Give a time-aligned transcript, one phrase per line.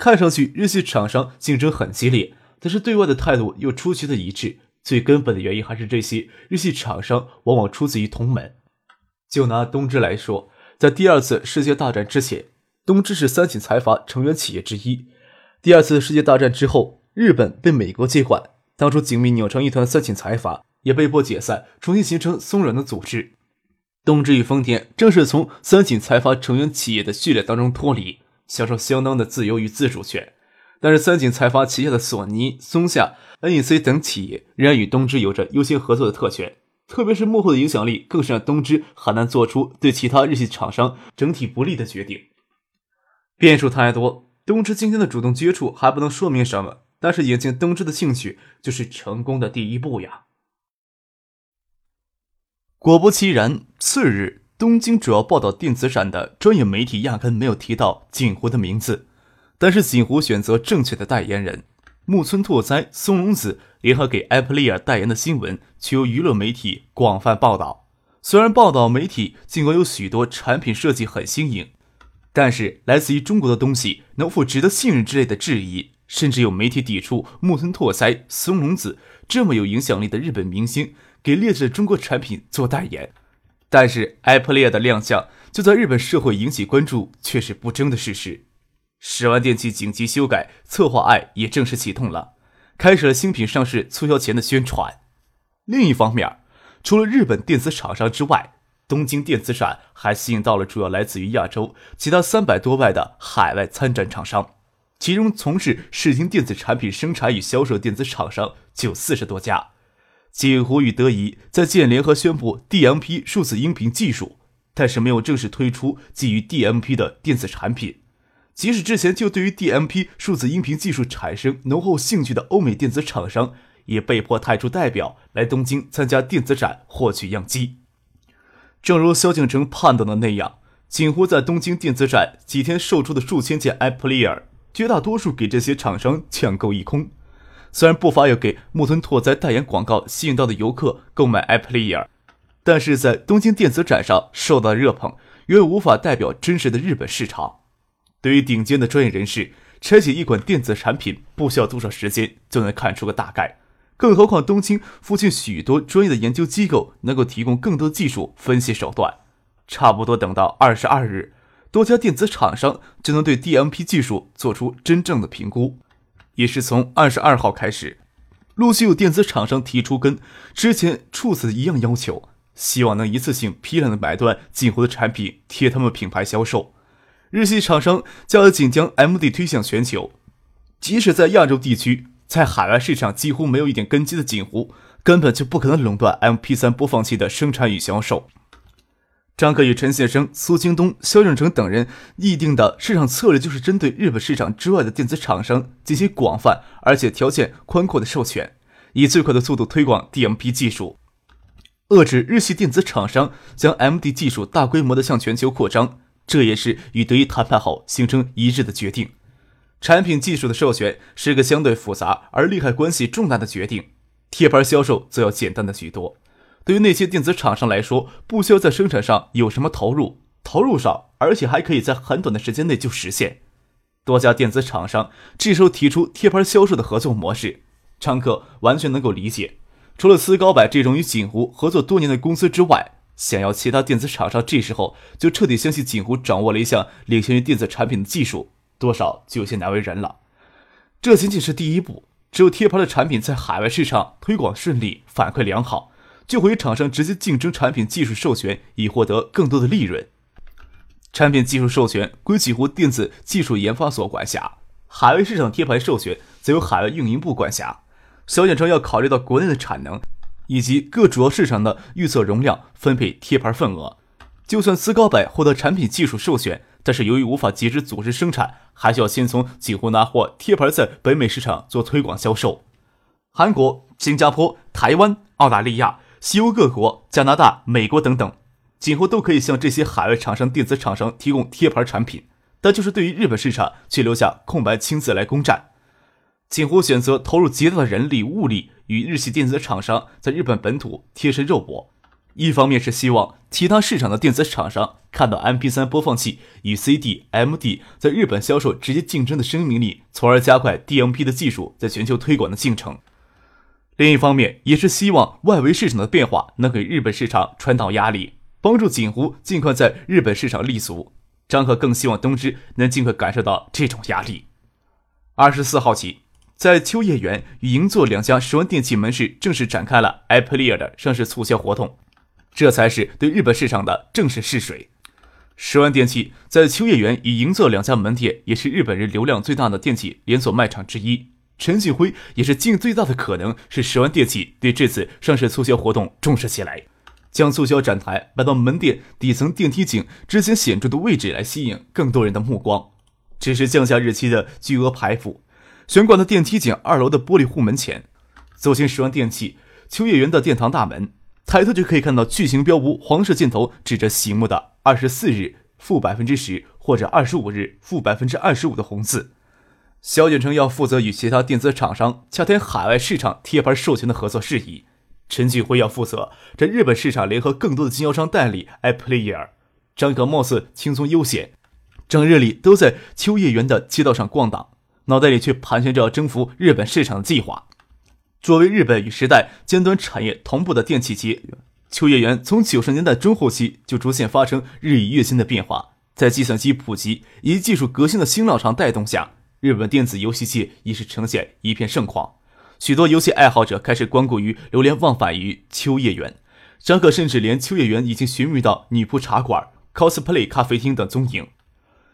[0.00, 4.56] 看上去日系厂商竞争很激烈，但是对外的态度又出奇的一致。
[4.82, 8.54] 最根本的原因还是这些日系厂商往往出自于同门。
[9.28, 12.46] 就拿东芝来说，在第二次世界大战之前，
[12.86, 15.04] 东芝是三井财阀成员企业之一。
[15.60, 18.42] 第二次世界大战之后，日本被美国接管，
[18.78, 23.32] 当初紧密扭成一团三井财阀也被迫解散，重新形成松软的组织。
[24.02, 28.20] 东芝与丰田正是从三井财阀成员企业的序列当中脱离。
[28.50, 30.32] 享受相当的自由与自主权，
[30.80, 36.56] 但是三井财阀旗下的索尼、松下、NEC 等企业仍然与东芝有着优先合作的特权，
[36.88, 42.26] 特别是幕后的影响力，更是让东芝很难做出对其他日系厂商整体不利的决定。
[43.36, 50.24] 变数太多，东芝今天的主动接触还不能说明什么，但是引进东芝的兴趣就是成功的第一步呀。
[52.78, 54.39] 果不其然，次日。
[54.60, 59.06] 东京主要报道电子展的专业媒体压根没有提到锦湖的名字，
[59.56, 61.64] 但是锦湖选择正确的代言人
[62.04, 67.88] 木村拓哉、松隆子联合给艾普利尔代言的新闻，却由娱乐媒体广泛报道。
[68.20, 71.70] 虽然报道媒体尽管有许多产品设计很新颖，
[72.34, 83.10] 但是来自于中国的东西能否值得信任之类的质疑，甚至有媒体抵触木村拓哉、松隆子这么有影响力的日本明星给劣质的中国产品做代言。
[83.72, 88.46] 但是，艾普利亚的亮相就在日本社会引起关注，却是不争的事实。
[88.98, 92.32] 十万电器紧急修改策划案也正式启动了，
[92.76, 95.00] 开始了新品上市促销前的宣传。
[95.66, 96.40] 另一方面，
[96.82, 98.54] 除了日本电子厂商之外，
[98.88, 104.54] 东京电子展还吸引到了主要来自于亚洲其他三百多外的海外参展厂商，
[104.98, 109.68] 其中从事视听电子产品生产与销售电子厂商就四十多家。
[110.32, 114.36] 锦湖与德仪在建联合宣布 DMP 数字音频技术，
[114.72, 117.96] 但是没有正式推出基于 DMP 的电子产品。
[118.54, 123.52] 即使之前就对于 DMP 数字音频技术产生浓厚兴趣的欧美电子厂商，
[123.86, 127.78] 也被迫派出代表来东京参加电子展获取样机。
[128.82, 130.58] 正如萧敬腾判断的那样，
[130.88, 134.42] 锦湖在东京电子展几天售出的数千件 a p p l e r
[134.72, 137.10] 绝大多数给这些厂商抢购一空。
[137.72, 142.06] 虽然不乏有给木村拓哉代言广告吸引到的游客购买 Apple Ear，
[142.62, 145.14] 但是在东京电子展上受到热捧，
[145.46, 147.60] 远远无法代表真实的日本市场。
[148.20, 153.58] 对于顶尖的专业人士，拆解一款电子产品不需要多少时间就能看出个大概，
[153.96, 159.14] 更何况东京附近许多专业的研究机构能够提供更多技术分析手段。
[159.66, 161.32] 差不多等到二十二日，
[161.70, 165.78] 多家电子厂商就能对 DMP 技术做出真正的评估。
[166.34, 167.98] 也是从二十二号开始，
[168.54, 170.18] 陆续有电子厂商提出跟
[170.54, 176.74] 之前处子一样要求，希望能一次性批量的买断锦湖的产品，贴他们品牌销售。
[177.30, 180.12] 日系厂商加紧将 MD 推向全球，
[180.80, 188.28] 即使在亚洲地区，在海外市场几乎没有一点根基的锦湖，根本就不可能垄断 MP3 播放器的生产与销售。
[189.40, 191.86] 张克与陈先生、苏京东、肖正成等人
[192.16, 198.52] 议定的市场策略，就是针对日本市场之外的电子厂商进行广泛而且条件宽阔的授权，
[198.92, 200.98] 以最快的速度推广 DMP 技术，
[201.88, 206.00] 遏制日系电子厂商将 MD 技术大规模的向全球扩张。
[206.26, 209.08] 这也是与德仪谈判后形成一致的决定。
[209.80, 213.84] 产品技术的授权是个相对复杂而利害关系重大的决定，
[214.30, 216.18] 贴牌销售则要简单的许多。
[216.70, 223.38] 对于那些电子厂商来说，不需要在生产上有什么投入，投入少，而且还可以在很短的时间内就实现。
[224.04, 227.64] 多家电子厂商这时候提出贴牌销售的合作模式，
[227.98, 229.56] 昌克完全能够理解。
[229.98, 240.18] 除了斯高柏这种与锦湖合作多年的公司之外，想要其他电子厂商这时候就彻底相信锦湖掌握了一项领先于电子产品的技术，多少就有些难为人了。
[241.02, 245.90] 这仅仅是第一步，只有贴牌的产品在海外市场推广顺利，反馈良好。
[246.30, 250.06] 就会与厂商直接竞争产品技术授权，以获得更多的利润。
[251.12, 257.80] 产品技术授权归几湖电子技术研发所管辖，海外市场贴牌授权则由海外运营部管辖。
[258.28, 260.00] 小简称要考虑到国内的产能
[260.46, 263.96] 以及各主要市场的预测容量，分配贴牌份额。
[264.46, 272.62] 就算斯高柏获得产品技术授权，但是由于无法及时组织生产，还需要先从几湖拿货贴牌，在北美市场做推广销售。
[273.32, 278.30] 韩国、新加坡、台湾、澳大利亚、西欧各国、加拿大、美国等等，
[278.78, 282.24] 今后都可以向这些海外厂商、电子厂商提供贴牌产品，
[282.60, 285.70] 但就是对于日本市场却留下空白，亲自来攻占。
[286.50, 291.94] 锦湖选择投入极大的人力物力，与日系电子厂商在日本本土贴身肉搏。
[292.34, 302.98] 一方面是希望其他市场的电子厂商看到 MP3 播放器与 CD、MD 在日本销售直接竞争的生命力，从而加快 DMP 的技术在全球推广的进程。
[304.00, 308.32] 另一方面，也是希望外围市场的变化能给日本市场传导压力，
[308.62, 311.12] 帮助锦湖尽快在日本市场立足。
[311.46, 314.46] 张可更希望东芝能尽快感受到这种压力。
[315.34, 316.20] 二十四号起。
[316.56, 321.98] 在秋叶原与银座两家十万电器门市正式展开了 Aprilia 的上市促销活动，
[322.54, 324.88] 这才是对日本市场的正式试水。
[325.56, 331.32] 十万电器在秋叶原与银座两家门店，也是日本人流量最大的电器连锁卖场之一。
[331.60, 336.84] 陈锦辉也是尽最大的可能，使十万电器对这次上市促销活动重视起来，
[337.30, 342.88] 将促销展台摆到门店底层电梯井之前显著的位置，来吸引更多人的目光。
[343.38, 345.42] 只是降下日期的巨额排付。
[345.86, 348.04] 悬挂的电梯井二楼的玻璃户门前，
[348.56, 351.12] 走进十万电器秋叶原的殿堂大门，
[351.44, 359.32] 抬头就可以看到巨型标无黄色箭头指着醒目的二十四日负百分之十或者二十五日负百分之二十五的红字。
[360.02, 364.84] 萧建成要负责与其他电子厂商洽谈海外市场贴牌授权的合作事宜，
[365.28, 369.50] 陈俊辉要负责在日本市场联合更多的经销商代理 iPlayer。
[369.94, 371.52] 张可貌似轻松悠闲，
[372.08, 374.68] 整日里都在秋叶原的街道上逛荡。
[375.06, 377.66] 脑袋里却盘旋着征服日本市场的计划。
[378.40, 381.42] 作为日本与时代尖端产业同步的电器街，
[381.90, 385.90] 秋叶原从九十年代中后期就逐渐发生日益跃新的变化。
[386.14, 392.36] 在计算机普及以技术革新的新浪潮带动下，日本电子游戏界已是呈现一片盛况。
[392.78, 396.36] 许多游戏爱好者开始光顾于流连忘返于秋叶原。
[396.78, 401.48] 张可甚至连秋叶原已经寻觅到女仆茶馆、cosplay 咖啡厅等踪影。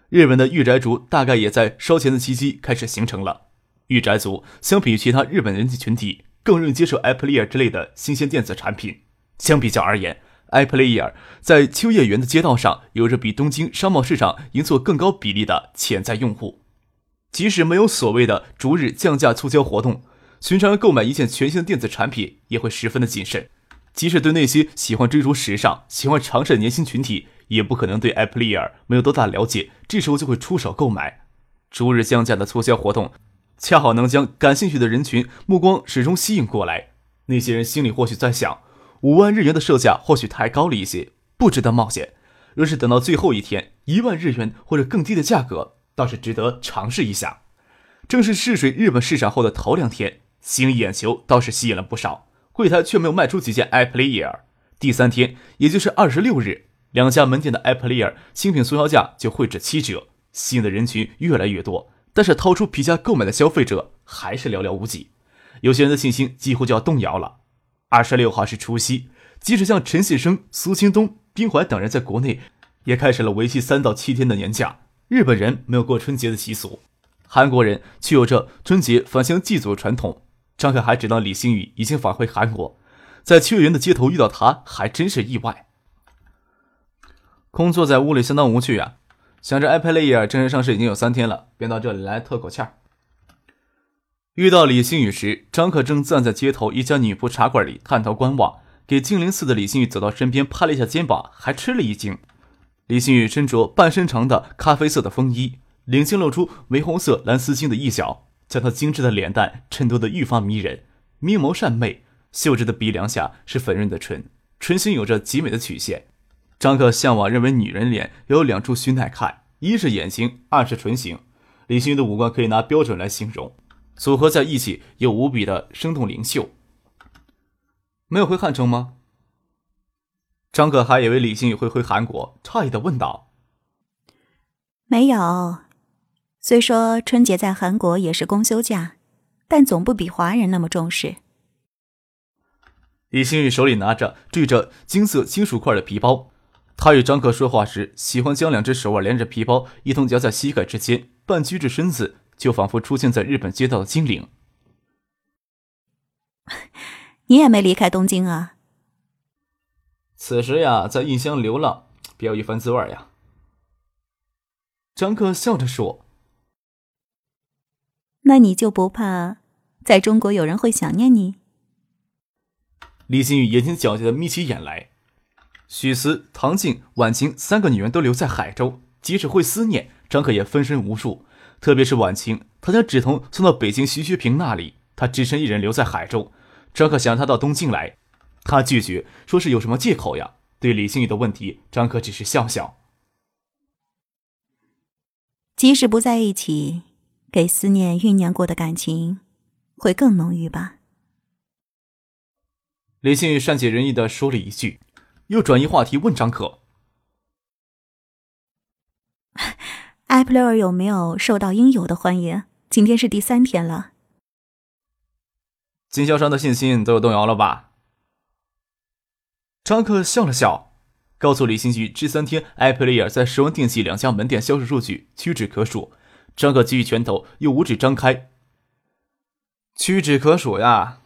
[0.09, 3.43] 日本的御宅族大概也在烧钱的契机开始形成了。
[3.87, 9.03] 御宅族相比于其他日本人际群体，更容易接受 iPlayer 之类的新鲜电子产品。
[9.39, 10.21] 相比较而言
[10.51, 16.66] ，iPlayer 在秋叶原的街道上有着比东京商贸市场营做更高比例的潜在用户。
[17.37, 20.01] 即使没有所谓的逐日降价促销活动，
[20.41, 23.51] 寻常人购买一件全新的电子产品也会十分的谨慎。
[23.93, 27.27] 即使对那些喜欢追逐时尚、喜欢尝试的年轻群体。
[27.49, 31.27] 也不可能对 Apple Ear 没有多大了解，这时候就会出手购买。
[31.71, 33.13] 逐日降价的促销活动，
[33.59, 36.95] 恰好能将感兴趣的人群目光始终吸引过来。
[37.27, 38.61] 那些人心里或许在想：
[39.03, 42.15] 五万日元的售价或许太高了一些，不值得冒险。
[42.55, 47.41] 若是等到最后一天，一万日元或者更低的价格，倒是值得尝试一下。
[48.07, 54.41] 正是试水日本市场后的头两天，吸引眼球倒是吸引了不少，柜台却没有卖出几件 Apple Ear。
[54.79, 56.67] 第三天，也就是二十六日。
[56.93, 65.11] 两家门店的 Apple Ear 新品促销价就会至七折，吸引的人群越来越多，但是掏出皮夹购买的消费者还是寥寥无几，
[65.63, 67.39] 有些人的信心几乎就要动摇了。
[67.89, 69.09] 二十六号是除夕，
[69.41, 72.41] 即使像陈信生、苏清东、丁怀等人在国内
[72.85, 74.79] 也开始了为期三到七天的年假。
[75.09, 76.81] 日本人没有过春节的习俗，
[77.29, 80.23] 韩国人却有着春节返乡祭祖的传统。
[80.59, 82.77] 张可还知道李星宇已经返回韩国，
[83.23, 85.67] 在秋叶原的街头遇到他，还真是意外。
[87.51, 88.97] 空坐在屋里相当无趣啊！
[89.41, 92.75] 想着 iPad Air 正式上市已经有三天了，便到这里来透口气儿。
[94.35, 98.57] 遇到李星宇时，张可正站在街头一家女仆茶馆里探头观望。
[98.87, 102.19] 给精灵似的李星宇走到身边，拍了一下肩膀，还吃了一惊。
[102.87, 110.85] 李星宇身着半身长的咖啡色的风衣，领巾露出玫红色蓝丝巾的一角，将他精致的脸蛋衬托得愈发迷人。
[111.19, 116.05] 明眸善媚，秀直的鼻梁下是粉润的唇，唇形有着极美的曲线。
[116.61, 121.19] 张克向往认为女人脸有两处须耐看，一是眼睛，二是唇形。
[121.67, 123.53] 李星宇的五官可以拿标准来形容，
[123.97, 126.51] 组合在一起又无比的生动灵秀。
[128.07, 128.93] 没有回汉城吗？
[130.53, 133.33] 张可还以为李星宇会回韩国，诧异的问道
[134.87, 135.59] ：“没有。
[136.41, 138.97] 虽说春节在韩国也是公休假，
[139.49, 141.17] 但总不比华人那么重视。”
[143.11, 146.31] 李星宇手里拿着缀着金色金属块的皮包。
[146.77, 154.29] 他与张可说话时，喜欢将两只手腕连着皮包一同夹在膝盖之间，半屈着身子，就仿佛出现在日本街道的精灵。
[157.29, 158.56] 你也没离开东京啊？
[160.17, 161.85] 此时呀，在异乡流浪，
[162.17, 163.09] 别有一番滋味呀。
[164.95, 166.07] 张克笑着说
[168.23, 169.37] ：“那你就不怕
[169.85, 171.35] 在中国有人会想念你？”
[173.07, 174.89] 李新宇眼睛狡黠的眯起眼来。
[175.69, 181.27] 许思、唐静、婉晴三个女人都留在海州，即使会思念，张克也分身无术。
[181.61, 186.33] 特别是婉晴，她将止痛送到北京徐学平那里，她只身一人留在海州。
[186.73, 187.99] 张克想让她到东京来，
[188.47, 190.35] 他拒绝，说是有什么借口呀？
[190.59, 192.79] 对李星宇的问题，张可只是笑笑。
[195.55, 196.83] 即使不在一起，
[197.31, 199.21] 给思念酝酿过的感情，
[199.77, 200.77] 会更浓郁吧？
[203.01, 204.81] 李星宇善解人意的说了一句，
[205.29, 206.61] 又转移话题问张可
[210.07, 212.45] ：“埃普雷尔有没有受到应有的欢迎？
[212.71, 213.93] 今天是第三天了。”
[215.89, 217.66] 经销商的信心都有动摇了吧？
[219.67, 220.71] 张克笑了笑，
[221.19, 225.91] 告诉李新宇，这三天埃普雷尔在十万电器两家门店销售数据屈指可数。
[226.37, 228.31] 张克举起拳头，又五指张开
[229.75, 231.01] ：“屈指可数呀！”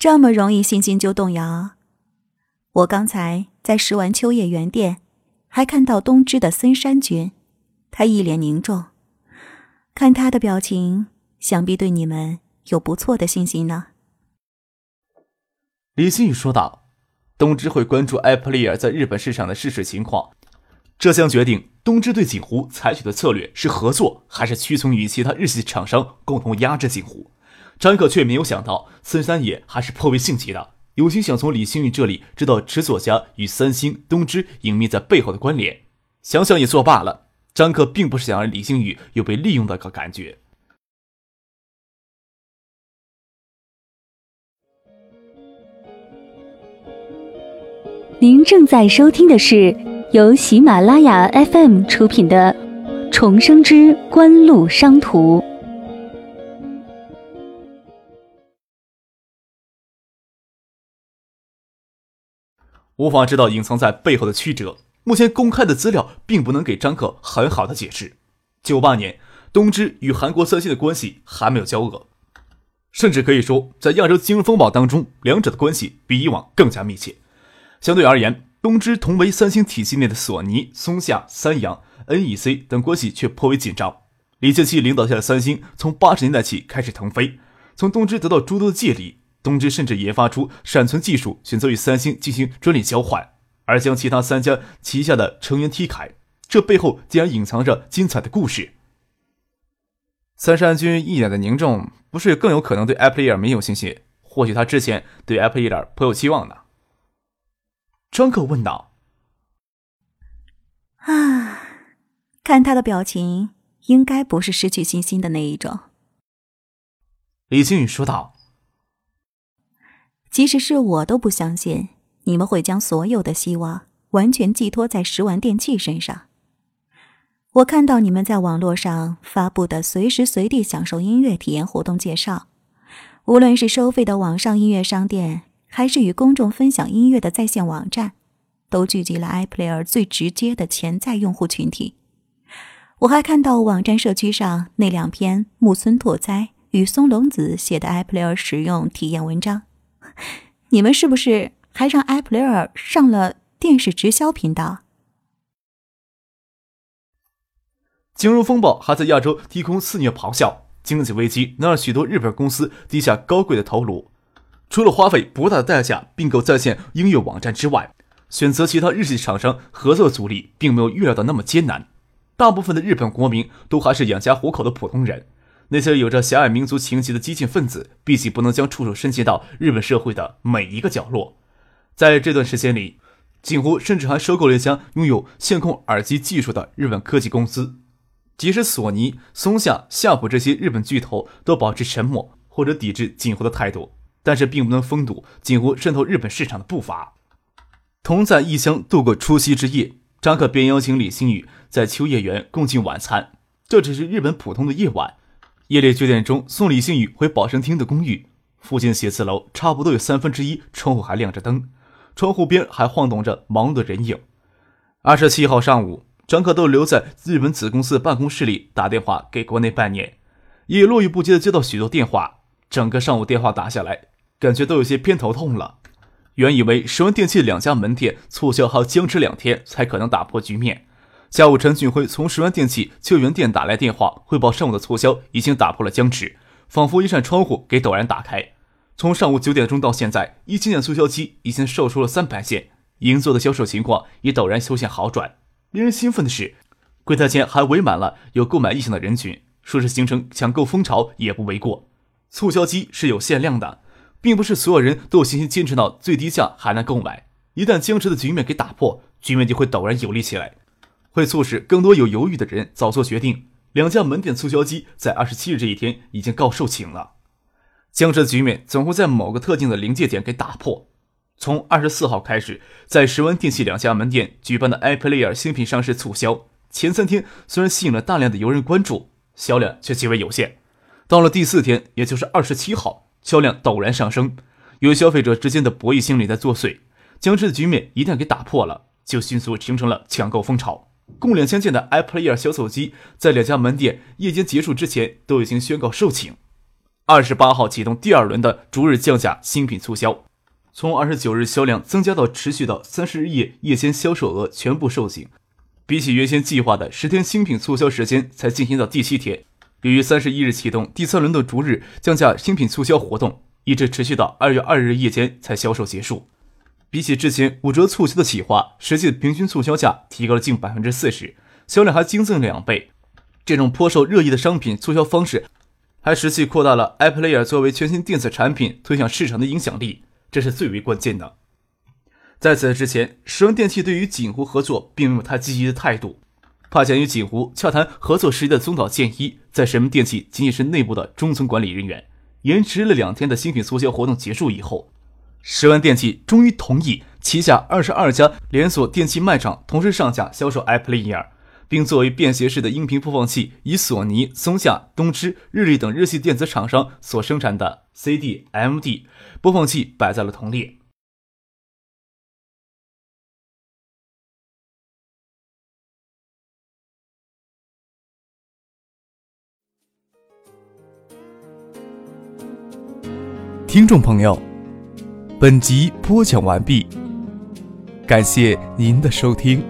[0.00, 1.72] 这么容易信心就动摇？
[2.72, 5.02] 我刚才在石丸秋叶原店，
[5.48, 7.32] 还看到东芝的森山君，
[7.90, 8.86] 他一脸凝重，
[9.94, 13.88] 看他的表情，想必对你们有不错的信心呢。
[15.98, 16.86] 李新宇说道
[17.36, 20.30] ：“东芝会关注埃普利尔在日本市场的试水情况，
[20.96, 27.32] 这将决定东芝对锦湖采取的策略是合作，还是屈从于其他日系厂商共同压制锦湖。”
[27.80, 35.80] 张克却没有想到，森山野还是颇为性急的，有心想从李星宇这里知道池佐家与三星、东芝隐秘在背后的关联。
[36.22, 37.26] 想想也作罢了。
[37.52, 40.38] 张克并不是想让李星宇有被利用的个感觉。
[48.20, 49.76] 您正在收听的是
[50.10, 52.52] 由喜马拉雅 FM 出品的
[53.12, 55.38] 《重生之官路商途》。
[62.96, 64.78] 无法知道隐藏在背后的曲折。
[65.04, 68.14] 目前公开的资料并不能给张克很好的解释。
[68.64, 69.20] 九八年，
[69.52, 72.08] 东芝与韩国三星的关系还没有交恶，
[72.90, 77.14] 甚至可以说，在亚洲金融风暴当中，两者的关系比以往更加密切。
[77.80, 84.02] 相对而言，东芝同为三星体系内的索尼、松下、三洋、NEC 等关系却颇为紧张。
[84.40, 87.38] 李健熙领导下的三星从八十年代起开始腾飞，
[87.74, 89.18] 从东芝得到诸多的借力。
[89.40, 93.30] 东芝甚至研发出闪存技术，选择与三星进行专利交换，
[93.64, 96.10] 而将其他三家旗下的成员踢开。
[96.48, 98.74] 这背后竟然隐藏着精彩的故事。
[100.36, 103.96] 三山君一脸的凝重，不是更有可能对埃普利尔没有信心？
[104.20, 106.54] 或许他之前对埃普利尔颇有期望呢？
[108.10, 108.92] 张克问道。
[110.96, 111.60] 啊，
[112.42, 113.50] 看他的表情，
[113.86, 115.78] 应该不是失去信心的那一种。
[117.48, 118.34] 李星宇说道。
[120.30, 121.88] 即使是我都不相信，
[122.24, 126.26] 你们会将所有的希望完全寄托在食玩电器身上。
[127.54, 132.48] 我看到你们在网络上发布的随时随地享受音乐体验活动介绍，
[133.24, 138.12] 无论是收费的网上音乐商店，还是与公众分享音乐的在线网站，
[138.68, 141.94] 都聚集了 iPlayer 最直接的潜在用户群体。
[143.00, 149.62] 我还看到网站社区上那两篇木村拓哉与松隆子写的 iPlayer 使用体验文章。
[150.70, 154.80] 你们是不是还让埃普雷尔上了电视直销频道？
[158.14, 164.10] 金融风暴还在亚洲低空肆虐咆哮，经济危机能让许多日本公司低下高贵的头颅。
[164.70, 167.94] 除了花费不大的代价并购在线音乐网站之外，
[168.28, 171.88] 选择其他日系厂商合作阻力并没有预料到那么艰难。
[172.36, 175.26] 大部分的日本国民都还是养家糊口的普通人。
[175.70, 181.36] 那些有着狭隘民族情结的激进分子，毕竟不能将触手伸进到日本社会的每一个角落。
[181.94, 182.98] 在这段时间里，
[183.42, 187.74] 锦湖甚至还收购了一家拥有线控耳机技术的日本科技公司。
[188.38, 193.92] 即使索尼、松下、夏普这些日本巨头都保持沉默或者抵制锦湖的态度，
[194.28, 197.14] 但是并不能封堵锦湖渗透日本市场的步伐。
[198.02, 203.30] 同在异乡度过除夕之夜，张克便邀请李星宇在秋叶原共进晚餐。
[203.66, 205.14] 这只是日本普通的夜晚。
[205.68, 208.26] 夜里九点钟送李星宇回宝生厅的公寓，
[208.58, 211.70] 附近写字楼差不多有三分之一窗户还亮着灯，
[212.14, 214.20] 窗户边还晃动着忙碌的人影。
[215.00, 220.18] 二十七号上午，张克都留在日本子公司办公室里打电话给国内拜年，
[220.66, 224.08] 也络绎不绝的接到许多电话，整个上午电话打下来，
[224.40, 225.78] 感觉都有些偏头痛了。
[226.34, 230.86] 原以为十万电器两家门店促销还要僵持两天才可能打破局面，
[231.30, 236.36] 下午，陈俊辉从十万电器救援店打来电话，汇报上午的促销已经打破了僵持，
[236.68, 238.52] 仿佛一扇窗户给陡然打开。
[238.96, 242.68] 从上午九点钟到现在，一千件促销机已经售出了三百件，
[243.00, 245.36] 银座的销售情况也陡然出现好转。
[245.72, 246.54] 令人兴奋的是，
[247.02, 251.88] 柜台前还围满了有购买意向的人群，说是形成抢购风潮也不为过。
[252.30, 253.80] 促销机是有限量的，
[254.20, 257.26] 并不是所有人都有信心坚持到最低价还能购买。
[257.54, 260.54] 一旦僵持的局面给打破，局面就会陡然有利起来。
[261.10, 263.46] 会促使更多有犹豫的人早做决定。
[263.72, 267.12] 两家门店促销机在二十七日这一天已经告售罄了，
[267.92, 270.88] 僵持的局面总会在某个特定的临界点给打破。
[271.36, 280.58] 从二十四号开始，在十湾电器两家门店举办的 iPlayer 新品上市促销，前三天虽然吸引了大量的游人关注，销量却极为有限。
[281.06, 284.34] 到了第四天，也就是二十七号，销量陡然上升。
[284.78, 286.78] 有消费者之间的博弈心理在作祟，
[287.20, 290.88] 僵持的局面一旦给打破了，就迅速形成了抢购风潮。
[291.18, 296.36] 共两千件的 iPlayer 销售机，在两家门店夜间结束之前都已经宣告售罄。
[297.04, 300.24] 二十八号启动第二轮的逐日降价新品促销，
[300.72, 305.26] 从二十九日销量增加到持续到三十日夜夜间销售额全部售罄。
[305.84, 309.44] 比起原先计划的十天新品促销时间，才进行到第七天。
[309.82, 316.28] 由于三十一日启动第三轮的逐日降价新品促销活动，一直持续到二月二日夜间才销售结束。
[316.90, 321.36] 比起之前五折促销的企划，实际的平均促销价提高了近百分之四十，
[321.68, 322.90] 销量还激增两倍。
[323.44, 325.44] 这种颇受热议的商品促销方式，
[326.00, 331.36] 还实际扩大了 iPlayer 作为全新电子产品推向市场的影响力，这是最为关键的。
[332.40, 336.18] 在此之前，十万电器对于锦湖合作并没有太积极的态度。
[336.70, 342.04] 派遣与锦湖洽谈合作时机的中岛健一，在神门电器仅仅是内部的中层管理人员。
[342.42, 344.92] 延迟了两天的新品促销活动结束以后。
[345.42, 351.26] 十万电器终于同意旗下二十二家连锁电器卖场同时上架销售 Apple Ear，
[351.68, 359.04] 并作为便携式的音频播放器，以索尼、松下、东芝、日立等日系电子厂商所生产的 CD、MD
[359.40, 360.74] 播放器摆在了同列。
[373.68, 374.36] 听众朋友。
[375.38, 376.86] 本集播讲完毕，
[378.06, 379.62] 感谢您的收听。